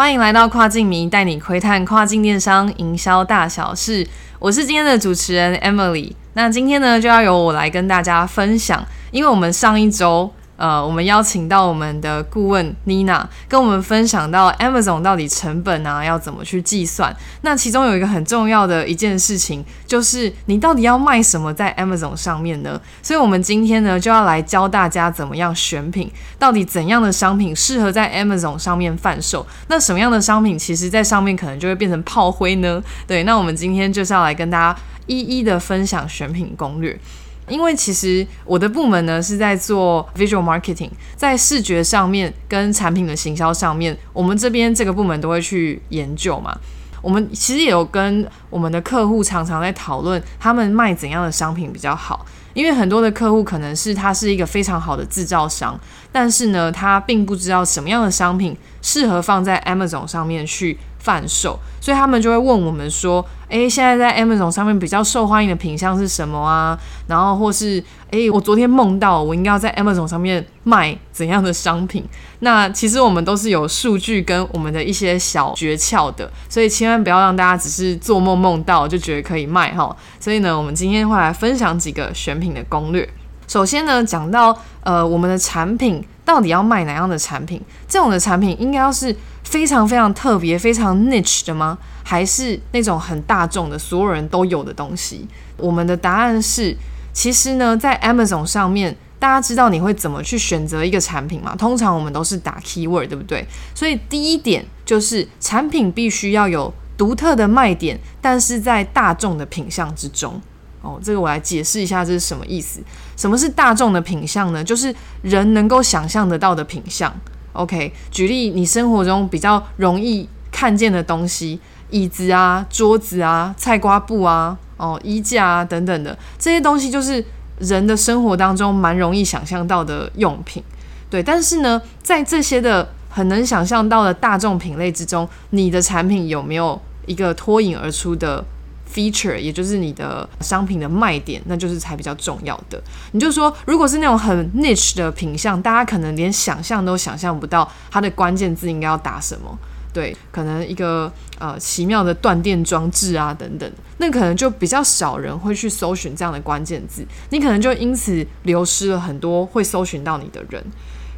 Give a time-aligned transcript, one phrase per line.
[0.00, 4.08] 欢迎来到跨境迷，带你窥探跨境电商营销大小事。
[4.38, 6.10] 我是今天的主持人 Emily。
[6.32, 10.32] 那今天呢，就要由我来跟大家分享，因为我们上一周。
[10.60, 17.16] 呃，我们邀请到我们的顾问 Nina 跟我们分享到 Amazon 到底成本啊要怎么去计算。
[17.40, 22.78] 那其中有一个很重要的一件事情，就是你到底要卖什么在 Amazon 上面呢？
[23.02, 29.46] 所以，我们今天呢就要来教大家怎么样选品，到底怎样的商品适合在 Amazon 上面贩售？
[29.68, 32.82] 那什么样的商品其实在上面可能就会变成炮灰呢？
[33.06, 37.00] 对，那我们今天就是要来跟大家一一的分享选品攻略。
[37.50, 46.56] 因为其实我的部门呢是在做 visual marketing，在视觉上面跟产品的行销上面，我们这边这个部门都会去研究嘛。
[47.02, 52.24] 我们其实也有跟我们的客户常常在讨论，他们卖怎样的商品比较好。
[52.52, 55.78] 因为很多的客户可能是他是一个非常好的制造商，
[56.12, 60.78] 但是呢，他并不知道什么样的商品适合放在 Amazon 上面去。
[61.02, 66.78] 贩售，所以他们就会问我们说：“诶，现在在 Amazon 上面比较受欢迎的品相是什么啊？
[67.06, 72.04] 然后或是诶，我昨天梦到我应该要在 Amazon 上面卖怎样的商品？
[72.40, 79.96] 那其实我们都是有数据跟我们的一些小诀窍的，所以千万不要让大家只是做梦梦到就觉得可以卖哈。
[80.20, 83.08] 所以呢，我们今天会来分享几个选品的攻略。
[83.50, 87.60] 首先呢，讲到呃，我们的产品到底要卖哪样的产品？
[87.88, 89.14] 这种的产品应该要是。
[89.42, 91.76] 非常非常特别、非常 niche 的吗？
[92.04, 95.26] 还是那种很大众的、所有人都有的东西？
[95.56, 96.76] 我们的答案是，
[97.12, 101.56] 其实呢，在 Amazon 上面，大家知道你会怎么去选择一个产品吗？
[101.56, 103.44] 通常我们都是打 keyword，对不对？
[103.74, 110.40] 所以第一点就是产品必须要有独特的卖点，但是在大众的品相之中。
[110.82, 112.80] 哦，这个我来解释一下，这是什么意思？
[113.16, 114.64] 什么是大众的品相呢？
[114.64, 117.14] 就是人能够想象得到的品相。
[117.52, 127.22] OK，举例你生活中比较容易看见的东西，椅子啊、桌子啊、菜瓜布啊、哦衣架啊等等的这些东西，就是
[127.58, 130.62] 人的生活当中蛮容易想象到的用品。
[131.10, 138.44] 对，但是呢，在这些的很能想象到的大众品类之中，你的产品有没有一个脱颖而出的
[138.92, 142.82] ？feature 也就是你的商品的卖点，那就是才比较重要的。
[143.12, 149.58] 你就说，如果是那种很 niche 的品相，大家可能连想象都想象不到它的关键字应该要打什么。
[149.92, 160.64] 对，可能一个呃奇妙的断电装置啊等等，那可能就比较少人会去搜寻这样的关键字，你可能就因此流失了很多会搜寻到你的人。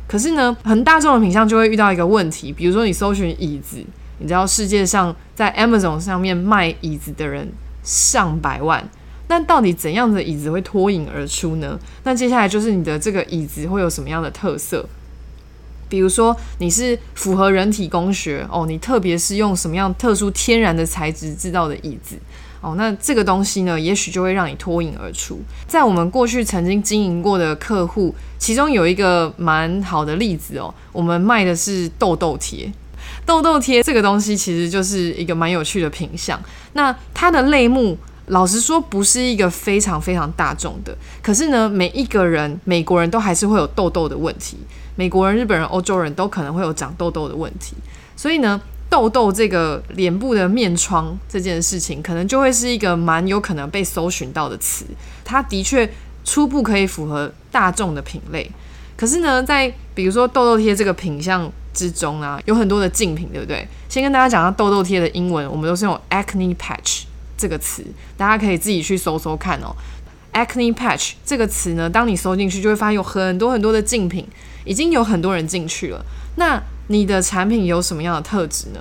[0.09, 3.85] 可是呢，很大众的品相就会遇到一个问题，比如说你搜寻椅子。
[4.23, 7.53] 你知道世界上在 Amazon 上面卖椅子的人
[7.83, 8.89] 上百万，
[9.27, 11.77] 那到底怎样的椅子会脱颖而出呢？
[12.05, 14.89] 那接下来就是你的这个椅子会有什么样的特色？
[15.89, 22.17] 比如说你是符合人体工学哦，你特别是用什么样特殊天然的材质制造的椅子
[22.61, 25.41] 哦，那这个东西呢，也许就会让你脱颖而出。
[25.67, 32.73] 在我们过去曾经经营过的客户，其中有一个蛮好的例子哦，我们卖的是痘痘贴。
[33.25, 36.41] 痘痘贴这个东西其实就是一个蛮有趣的品相。
[36.73, 37.97] 那它的类目，
[38.27, 40.97] 老实说不是一个非常非常大众的。
[41.23, 44.59] 可是呢，每一个人，美国人都还是会有痘痘的问题。
[44.97, 47.77] 美国人、日本人、欧洲人都可能会有长痘痘的问题。
[48.17, 48.61] 所以呢，
[48.91, 54.85] 痘痘这个脸部的面疮这件事情，可能就会是一个蛮有可能被搜寻到的词。
[55.25, 55.89] 它的确
[56.25, 58.51] 初步可以符合大众的品类。
[58.97, 61.51] 可是呢，在比如说痘痘贴这个品相。
[61.73, 63.67] 之中啊，有很多的竞品，对不对？
[63.89, 67.03] 先跟大家讲下痘痘贴的英文，我们都是用 acne patch
[67.37, 67.85] 这个词，
[68.17, 69.75] 大家可以自己去搜搜看哦。
[70.33, 74.27] acne patch 这个词呢，当你搜进去，就会发现有很多很多的竞品，
[74.65, 76.05] 已经有很多人进去了。
[76.37, 78.81] 那你的产品有什么样的特质呢？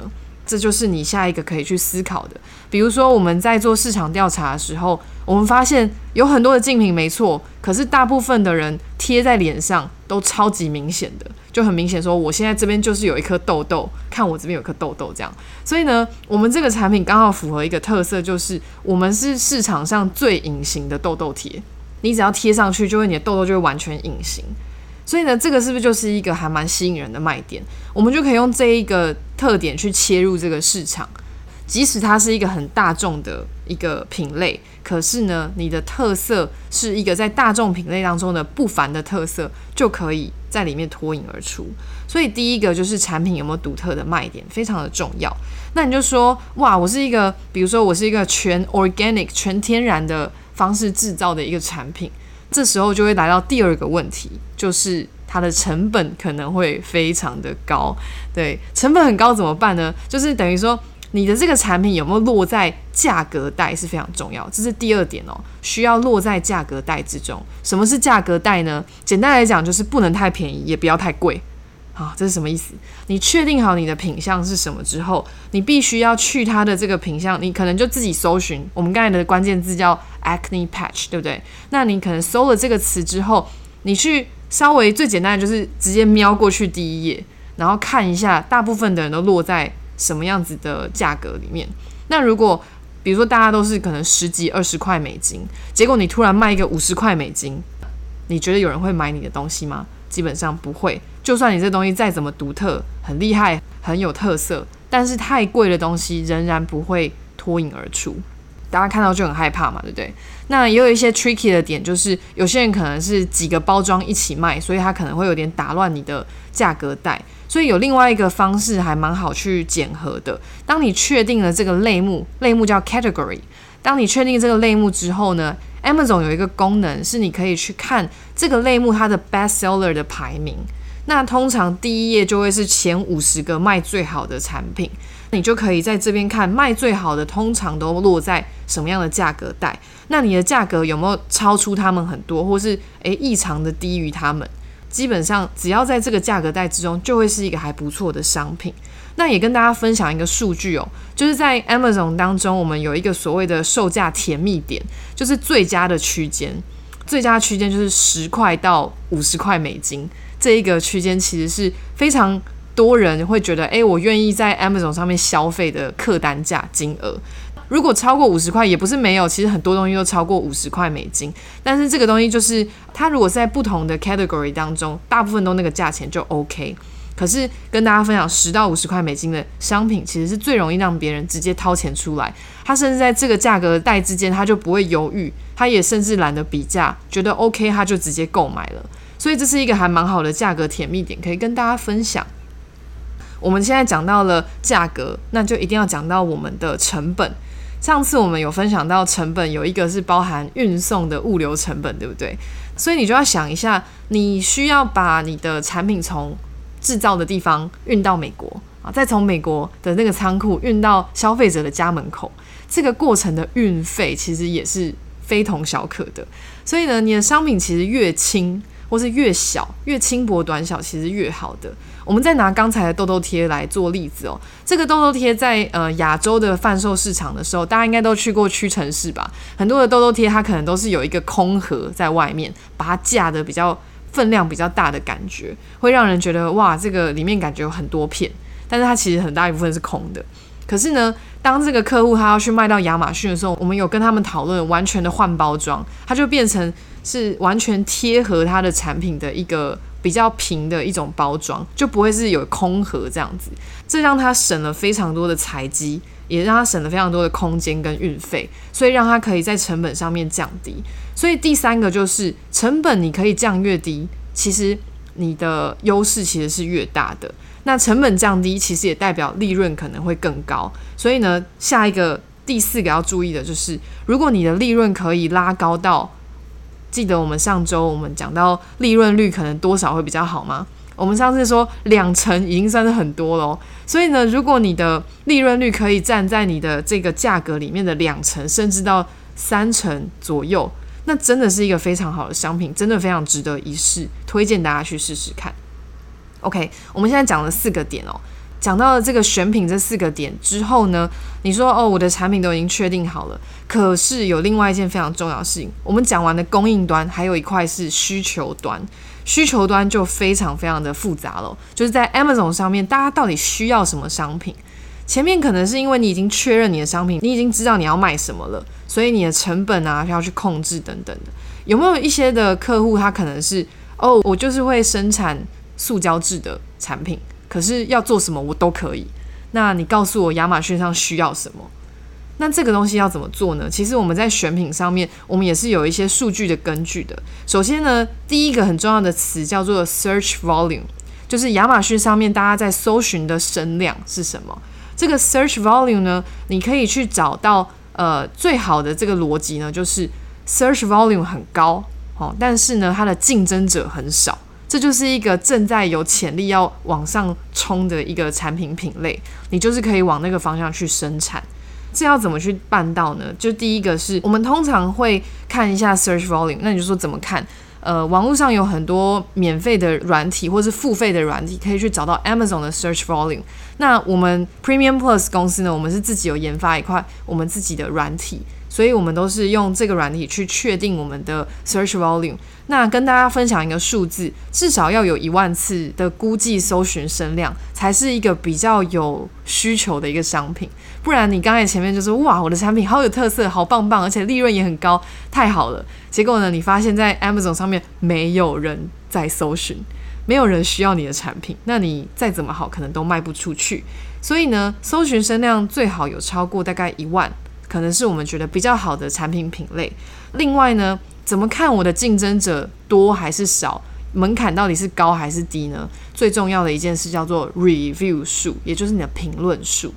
[0.52, 2.36] 这就是你下一个可以去思考的。
[2.70, 15.34] 比如说，我们在做市场调查的时候，我们发现有很多的竞品，没错，可是大部分的人贴在脸上都超级明显的，就很明显说，我现在这边就是有一颗痘痘，看我这边有颗痘痘这样。
[15.64, 21.64] 所以呢，我们这个产品刚好符合一个特色，就是我们是市场上最隐形的痘痘贴，
[22.02, 24.44] 你只要贴上去，就会你的痘痘就会完全隐形。
[25.06, 27.62] 所以呢，这个是不是就是一个还蛮吸引人的卖点？
[27.94, 31.08] 我们就可以用这一个特点去切入这个市场，
[31.68, 41.68] 即使它是一个很大众的一个品类，可是呢，你的特色是一个在大众品类当中的不凡的特色，就可以在里面脱颖而出。
[42.08, 45.36] 所以第一个就是产品有没有独特的卖点，非常的重要。
[45.74, 52.12] 那你就说，哇，我是一个，比如说我是一个全 organic 全天然的方式制造的一个产品。
[52.52, 57.96] 这时候就会来到第二个问题，就是它的成本可能会非常的高。
[58.34, 59.94] 对，成本很高怎么办呢？
[60.08, 60.80] 就是等于说。
[61.14, 67.38] 你的这个产品有没有落在价格带是非常重要，这是第二点哦，需要落在价格带之中。
[67.64, 68.82] 什么是价格带呢？
[69.04, 71.42] 简单来讲，就是不能太便宜，也不要太贵。
[72.02, 72.74] 啊，这是什么意思？
[73.08, 78.68] 你确定好你的品相是什么之后，你必须要去它的这个品相，你可能就自己搜寻。
[78.74, 79.94] 我们刚才的关键字叫
[80.24, 81.40] acne patch，对不对？
[81.70, 83.48] 那你可能搜了这个词之后，
[83.84, 87.24] 你去稍微最简单的就是直接瞄过去第一页，
[87.58, 89.72] 然后看一下，大部分的人都落在。
[89.98, 91.68] 什么样子的价格里面？
[92.08, 92.60] 那如果
[93.04, 95.42] 比如说大家都是可能十几二十块美金，
[95.76, 97.62] 结果你突然卖一个五十块美金，
[98.28, 99.86] 你觉得有人会买你的东西吗？
[100.12, 101.02] 基本上不会。
[101.24, 108.16] 就算你这东西再怎么独特、很厉害、很有特色，但是太贵的东西仍然不会脱颖而出。
[108.70, 110.14] 大家看到就很害怕嘛，对不对？
[110.48, 117.22] 那也有一些 tricky 的点，就是有些人可能是几个包装一起卖，所以他可能会有点打乱你的价格带。
[117.50, 120.40] 所以有另外一个方式还蛮好去检核的。
[120.66, 123.40] 当你确定了这个类目，类目叫 category。
[123.82, 130.58] 当你确定这个类目之后呢，Amazon 有一个功能是你可以去看这个类目它的 best seller 的排名。
[131.06, 134.90] 那通常第一页就会是前五十个卖最好的产品，
[135.32, 139.78] 你就可以在这边看卖最好的通常都落在什么样的价格带。
[140.10, 144.48] 那你的价格有没有超出他们很多，或是诶异常的低于他们？
[144.90, 148.74] 基本上只要在这个价格带之中，就会是一个还不错的商品。
[149.16, 154.82] 那也跟大家分享一个数据哦，就是在 Amazon 当中，我们有一个所谓的售价甜蜜点，
[155.16, 156.52] 就是最佳的区间。
[157.06, 160.10] 最佳区间就是十块到五十块美金
[160.40, 162.42] 这一个区间，其实是非常
[162.74, 167.18] 多人会觉得，诶，我愿意在 Amazon 上面消费的客单价金额。
[167.68, 171.34] 如果超过五十块，也不是没有，其实很多东西都超过五十块美金。
[171.64, 176.76] 但是这个东西就是，它如果在不同的 category 当中，大部分都那个价钱就 OK。
[177.22, 182.34] 可是跟大家分享，十到五十块美金的商品，其实是最容易让别人直接掏钱出来。
[182.66, 188.84] 他甚至在这个价格带之间，他就不会犹豫，他也甚至懒得比价，觉得 OK，他就直接购买了。
[189.20, 192.26] 所以这是一个还蛮好的价格甜蜜点，可以跟大家分享。
[193.40, 197.32] 我们现在讲到了价格，那就一定要讲到我们的成本。
[197.80, 202.36] 上次我们有分享到成本，有一个是包含运送的物流成本，对不对？
[202.76, 206.36] 所以你就要想一下，你需要把你的产品从
[206.82, 212.30] 制造的地方运到美国啊，再从美国的那个仓库运到消费者的家门口，
[212.68, 216.28] 这个过程的运费其实也是非同小可的。
[216.66, 221.72] 所以呢，你的商品其实越轻或是越小，越轻薄短小，其实越好的。
[222.04, 224.40] 我们再拿刚才的痘痘贴来做例子哦。
[224.66, 229.32] 这个痘痘贴在呃亚洲的贩售市场的时候，大家应该都去过屈臣氏吧？
[229.56, 233.80] 很多的痘痘贴它可能都是有一个空盒在外面，把它架的比较
[234.12, 238.30] 分量比较大的感觉，会让人觉得哇，这个里面感觉有很多片，
[238.68, 240.24] 但是它其实很大一部分是空的。
[240.68, 246.72] 可是呢，当这个客户他要去卖到亚马逊的时候，我们有跟他们讨论完全的换包装，它就变成
[247.04, 249.78] 是完全贴合它的产品的一个。
[250.02, 253.52] 比较平的一种包装，就不会是有空盒这样子，
[253.88, 260.76] 这让他省了非常多的材积，也让他省了非常多的空间跟运费，所以让他可以在成本上面降低。
[261.16, 264.78] 所以第三个就是成本你可以降越低，其实
[265.16, 267.32] 你的优势其实是越大的。
[267.64, 270.72] 那成本降低，其实也代表利润可能会更高。
[270.98, 276.12] 所以呢，下一个第四个要注意的就是，如果你的利润可以拉高到。
[276.92, 280.68] 记得我们上周我们讲到利润率可能多少会比较好吗？
[280.98, 283.58] 我们上次说两成已经算是很多了，
[283.88, 289.04] 所以呢，如果你的利润率可以站在你的这个价格里面的两成，甚至到
[289.36, 290.70] 三成左右，
[291.06, 295.52] 那真的是一个非常好的商品，真的非常值得一试，推荐大家去试试看。
[296.42, 298.22] OK，我们现在讲了四个点哦。
[298.62, 301.10] 讲到了这个选品这四个点之后呢，
[301.42, 308.80] 你说哦，我的产品都已经确定好了，可是有另外一件非常重要的事情，我们讲完的供应端，还有一块是需求端，
[309.26, 311.58] 需求端就非常非常的复杂了。
[311.74, 314.56] 就是在 Amazon 上面，大家到底需要什么商品？
[315.08, 321.32] 前面可能是因为你已经确认你的商品，你已经知道你要卖什么了，所以你的成本啊要去控制等等的。
[321.66, 323.66] 有没有一些的客户，他可能是
[323.98, 325.38] 哦，我就是会生产
[325.76, 327.20] 塑胶制的产品。
[327.52, 329.06] 可是要做什么我都可以，
[329.52, 331.70] 那你告诉我亚马逊上需要什么？
[332.38, 333.70] 那这个东西要怎么做呢？
[333.70, 337.22] 其实我们在选品上面，我们也是有一些数据的根据的。
[337.46, 340.84] 首先呢，第一个很重要的词叫做 search volume，
[341.28, 344.58] 就是亚马逊上面大家在搜寻的声量是什么？
[344.96, 350.10] 这个 search volume 呢，你可以去找到呃最好的这个逻辑呢，就是
[350.48, 351.84] search volume 很高。
[352.18, 354.38] 哦，但是呢，它的竞争者很少，
[354.72, 361.44] 这就是一个正在有潜力要往上冲的一个产品品类，你就是可以往那个方向去生产。
[361.92, 363.26] 这要怎么去办到呢？
[363.38, 367.46] 就第一个是我们通常会看一下 search volume，那你就说怎么看？
[367.82, 373.42] 呃，网络上有很多免费的软体或是付费的软体，可以去找到 Amazon 的 search volume。
[373.76, 378.42] 那我们 Premium Plus 公司呢，我们是自己有研发一块我们自己的软体。
[378.72, 382.38] 所以我们都是用这个软体去确定我们的 search volume。
[382.68, 390.70] 那跟大家分享一个数字，至少要有一万次的估计搜寻声量，才是一个比较有需求的一个商品。
[391.04, 395.86] 不然你刚才前面就是哇，我的产品好有特色，好棒棒，而且利润也很高，太好了。
[396.10, 399.76] 结果呢，你发现在 Amazon 上面没有人在搜寻，
[400.26, 403.84] 没有人需要你的产品，那你再怎么好，可能都卖不出去。
[404.22, 407.30] 所以呢，搜寻声量最好有超过大概一万。
[407.72, 409.90] 可能是我们觉得比较好的产品品类。
[410.34, 413.82] 另外呢，怎么看我的竞争者多还是少？
[414.12, 415.88] 门槛到底是高还是低呢？
[416.14, 419.94] 最重要的一件事叫做 review 数，也就是你的评论数。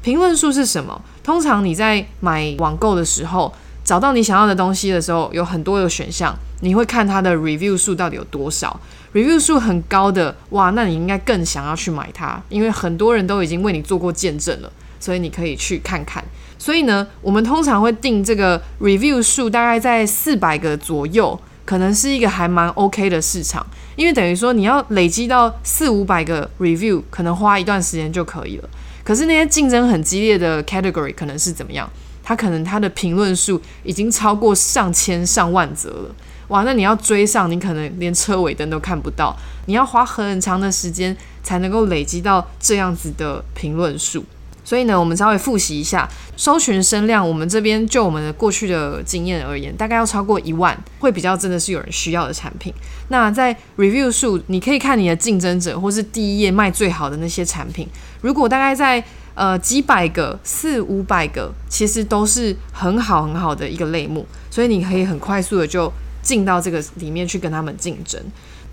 [0.00, 1.02] 评论数是什么？
[1.24, 8.78] 通常你在买网购的时候，找到你想要的东西的时候，有很多的选项，你会看它的 review 数到底有多少。
[9.12, 14.70] review 数很高的，哇，那你应该更想要去买它，因为很多人都已经为你做过见证了，
[15.00, 16.24] 所以你可以去看看。
[16.58, 23.64] 所以呢，我们通常会定这个 review 数大概在四百个左右，可能是一个还蛮 OK 的市场。
[23.96, 28.68] 因为等于说你要累积到四五百个 review，可能花一段时间就可以了。
[29.04, 31.88] 可是那些竞争很激烈的 category 可能是怎么样？
[32.22, 36.14] 它可能它的评论数已经超过上千上万则了。
[36.48, 39.34] 哇，那你要追上，你可能连车尾灯都看不到。
[39.66, 44.24] 你要花很长的时间才能够累积到这样子的评论数。
[44.68, 46.06] 所以呢，我们稍微复习一下
[46.36, 47.26] 搜寻声量。
[47.26, 52.70] 我们这边就我们的过去的经验而言，大概要超过一万，会比较真的是有人需要的产品。
[53.08, 57.88] 那在 review 数，你可以看你的竞争者或是第一页卖最好的那些产品。
[58.20, 68.22] 如果大概在呃几百个、四五百个，其实都是很好很好的一个类目，所以你可以很快速的就进到这个里面去跟他们竞争。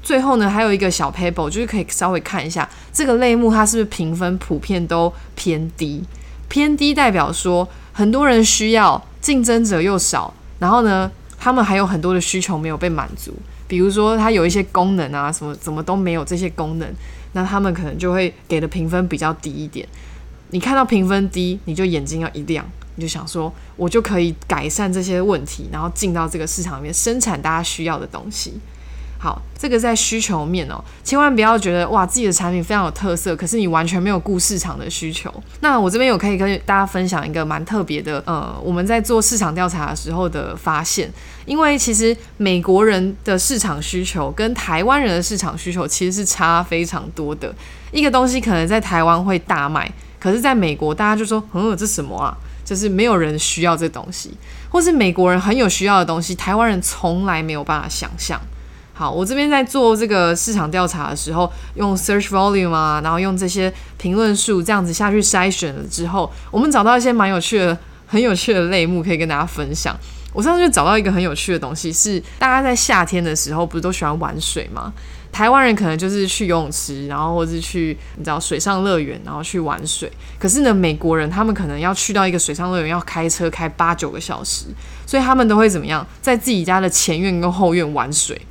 [0.05, 6.03] 最后呢，还有一个小 paper，就是可以稍微看一下这个类目它是不是评分普遍都偏低。
[6.47, 13.33] 偏低代表说很多人需要，竞争者又少，然后呢，他们还有很多的需求没有被满足。
[13.67, 16.87] 比如说它有一些功能啊，什么怎么都没有这些功能，
[17.33, 19.87] 那他们可能就会给的评分比较低一点。
[20.51, 28.53] 你看到评分低，你就眼睛要一亮，你就想说，我就可以改善这些问题，然后进到这个市场里面生产大家需要的东西。
[29.25, 35.33] 好，这个在需求面哦，千万不要觉得哇自己的产品非常有特色，可是你完全没有顾市场的需求。
[35.61, 41.11] 那我这边有可以跟大家分享一个蛮特别的，呃，我们在做市场调查的时候的发现，
[41.47, 47.51] 因为其实美国人的市场需求跟台湾人的市场需求其实是差非常多的。
[47.91, 52.37] 一个东西可能在台湾会大卖，可是在美国大家就说，嗯，这什么啊？
[52.63, 54.31] 就是没有人需要这东西，
[54.69, 58.39] 或是美国人很有需要的东西，台湾人从来没有办法想象。
[58.97, 69.93] 好，我这边在做这个市场调查的时候，用 search volume 啊，然后用这些评论数这样子下去筛选了之后，我们找到一些蛮有趣的、很有趣的类目可以跟大家分享。
[70.31, 74.93] 我上次就找到一个很有趣的东西，是大家在夏天的时候不是都喜欢玩水吗？
[75.29, 80.09] 台湾人可能就是去游泳池，然后或是去你知道水上乐园，然后去玩水。
[80.39, 84.67] 可是呢，美国人他们可能要去到一个水上乐园，要开车开八九个小时，
[85.05, 88.41] 所以他们都会怎么样，在自己家的前院跟后院玩水。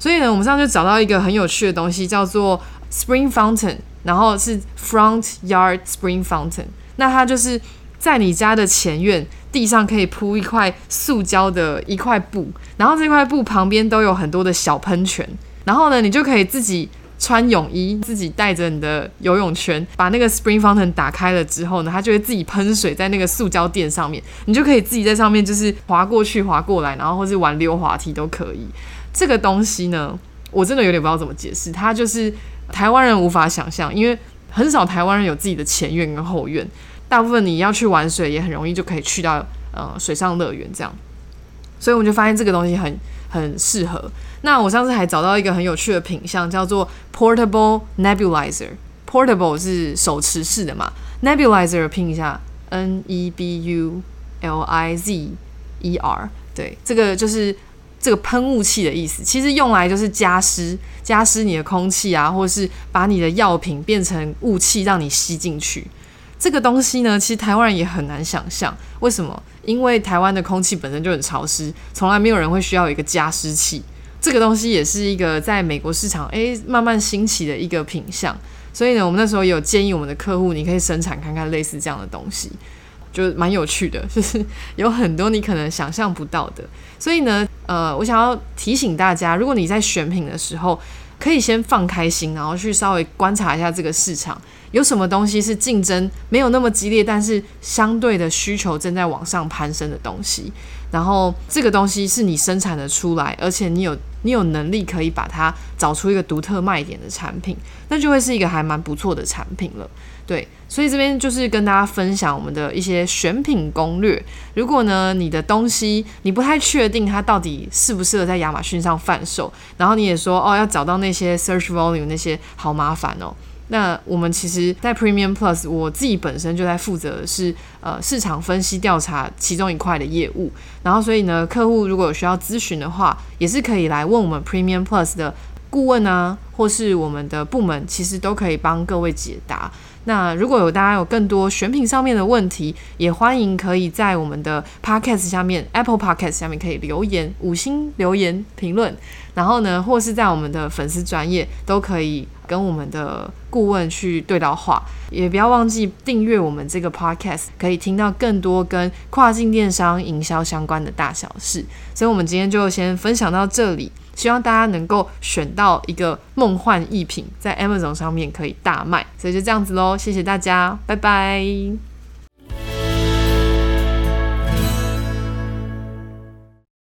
[0.00, 6.64] 所以呢，我们上次就找到一个很有趣的东西，叫做 Spring Fountain，然后是 Front Yard Spring Fountain。
[6.96, 7.60] 那它就是
[7.98, 15.28] 在你家的前院地上可以铺一块塑胶的一块布，然后这块布旁边都有很多的小喷泉，
[15.64, 16.88] 然后呢，你就可以自己
[17.18, 28.66] 穿泳衣，自己带着你的游泳圈，把那个 Spring Fountain 打开了之后呢，它就会自己喷水在那个塑胶垫上面，你就可以自己在上面就是滑过去、滑过来，然后或是玩溜滑梯都可以。
[29.12, 30.18] 这个东西呢，
[30.50, 31.72] 我真的有点不知道怎么解释。
[31.72, 32.32] 它就是
[32.72, 34.16] 台湾人无法想象，因为
[34.50, 36.66] 很少台湾人有自己的前院跟后院。
[37.08, 40.92] 大部分你要去玩水，也很容易就可以去到呃水上乐园这样。
[41.80, 42.96] 所以我们就发现这个东西很
[43.28, 44.10] 很适合。
[44.42, 48.68] 那我上次还找到一个很有趣的品相，叫做 Portable Nebulizer。
[49.10, 50.92] Portable 是手持式的嘛
[51.24, 54.02] ？Nebulizer 拼一下，N E B U
[54.42, 55.30] L I Z
[55.80, 56.30] E R。
[56.54, 57.56] 对，这个就是。
[58.00, 65.86] 这个喷雾器的意思，其实用来就是加湿、加湿你的空气啊，或者是把你的药品变成雾气让你吸进去。
[66.38, 69.42] 这个东西呢，其实台湾人也很难想象，为什么？
[69.66, 73.82] 因为台湾的空气本身就很潮湿，从来没有人会需要一个加湿器。
[74.18, 78.34] 这个东西也是一个在美国市场诶慢慢兴起的一个品相。
[78.72, 82.50] 所以呢，我们那时候也有建议我们的客户，你可以生产看看类似这样的东西，
[83.12, 84.44] 就蛮有趣的，就是
[84.76, 86.64] 有很多你可能想象不到的。
[86.98, 90.78] 所以呢，呃，我想要提醒大家，如果你在选品的时候，
[91.18, 94.40] 可以先放开心，然后去稍微观察一下这个市场
[94.70, 100.52] 有什么东西是竞争没有那么激烈，但是相对的需求正在往上攀升的东西。
[100.90, 107.56] 然后这个东西是你生产的出来，而且你有你有能力可以把它找出一个独特卖点的产品，
[107.88, 109.88] 那就会是一个还蛮不错的产品了。
[110.26, 114.22] 对，所以这边就是跟大家分享我们的一些选品攻略。
[114.54, 123.34] 如果呢你的东西你不太确定它到底适不适合在亚马逊上贩售，然后你也说哦要找到那些 search volume 那些好麻烦哦。
[123.72, 130.50] 那我们其实，在 Premium Plus，我自己本身就在负责的是呃市场分析调查其中一块的业务，
[130.82, 135.32] 然后所以呢，客户如果有需要咨询的话，也是可以来问我们 Premium Plus 的
[135.70, 139.70] 顾问啊，或是我们的部门，其实都可以帮各位解答。
[140.04, 148.96] 那如果有大家有更多选品上面的问题，也欢迎可以在我们的 Podcast 下面 Apple Podcast 下面可以留言五星留言评论，
[149.34, 161.64] 然后呢，或是在我们的粉丝专业都可以跟我们的顾问去对到话，也不要忘记订阅我们这个 Podcast，可以听到更多跟跨境电商营销相关的大小事。
[161.94, 163.92] 所以，我们今天就先分享到这里。
[164.20, 171.89] 希望大家能够选到一个梦幻逸品，在 Amazon 上面可以大卖，所以就这样子喽，谢谢大家，拜拜。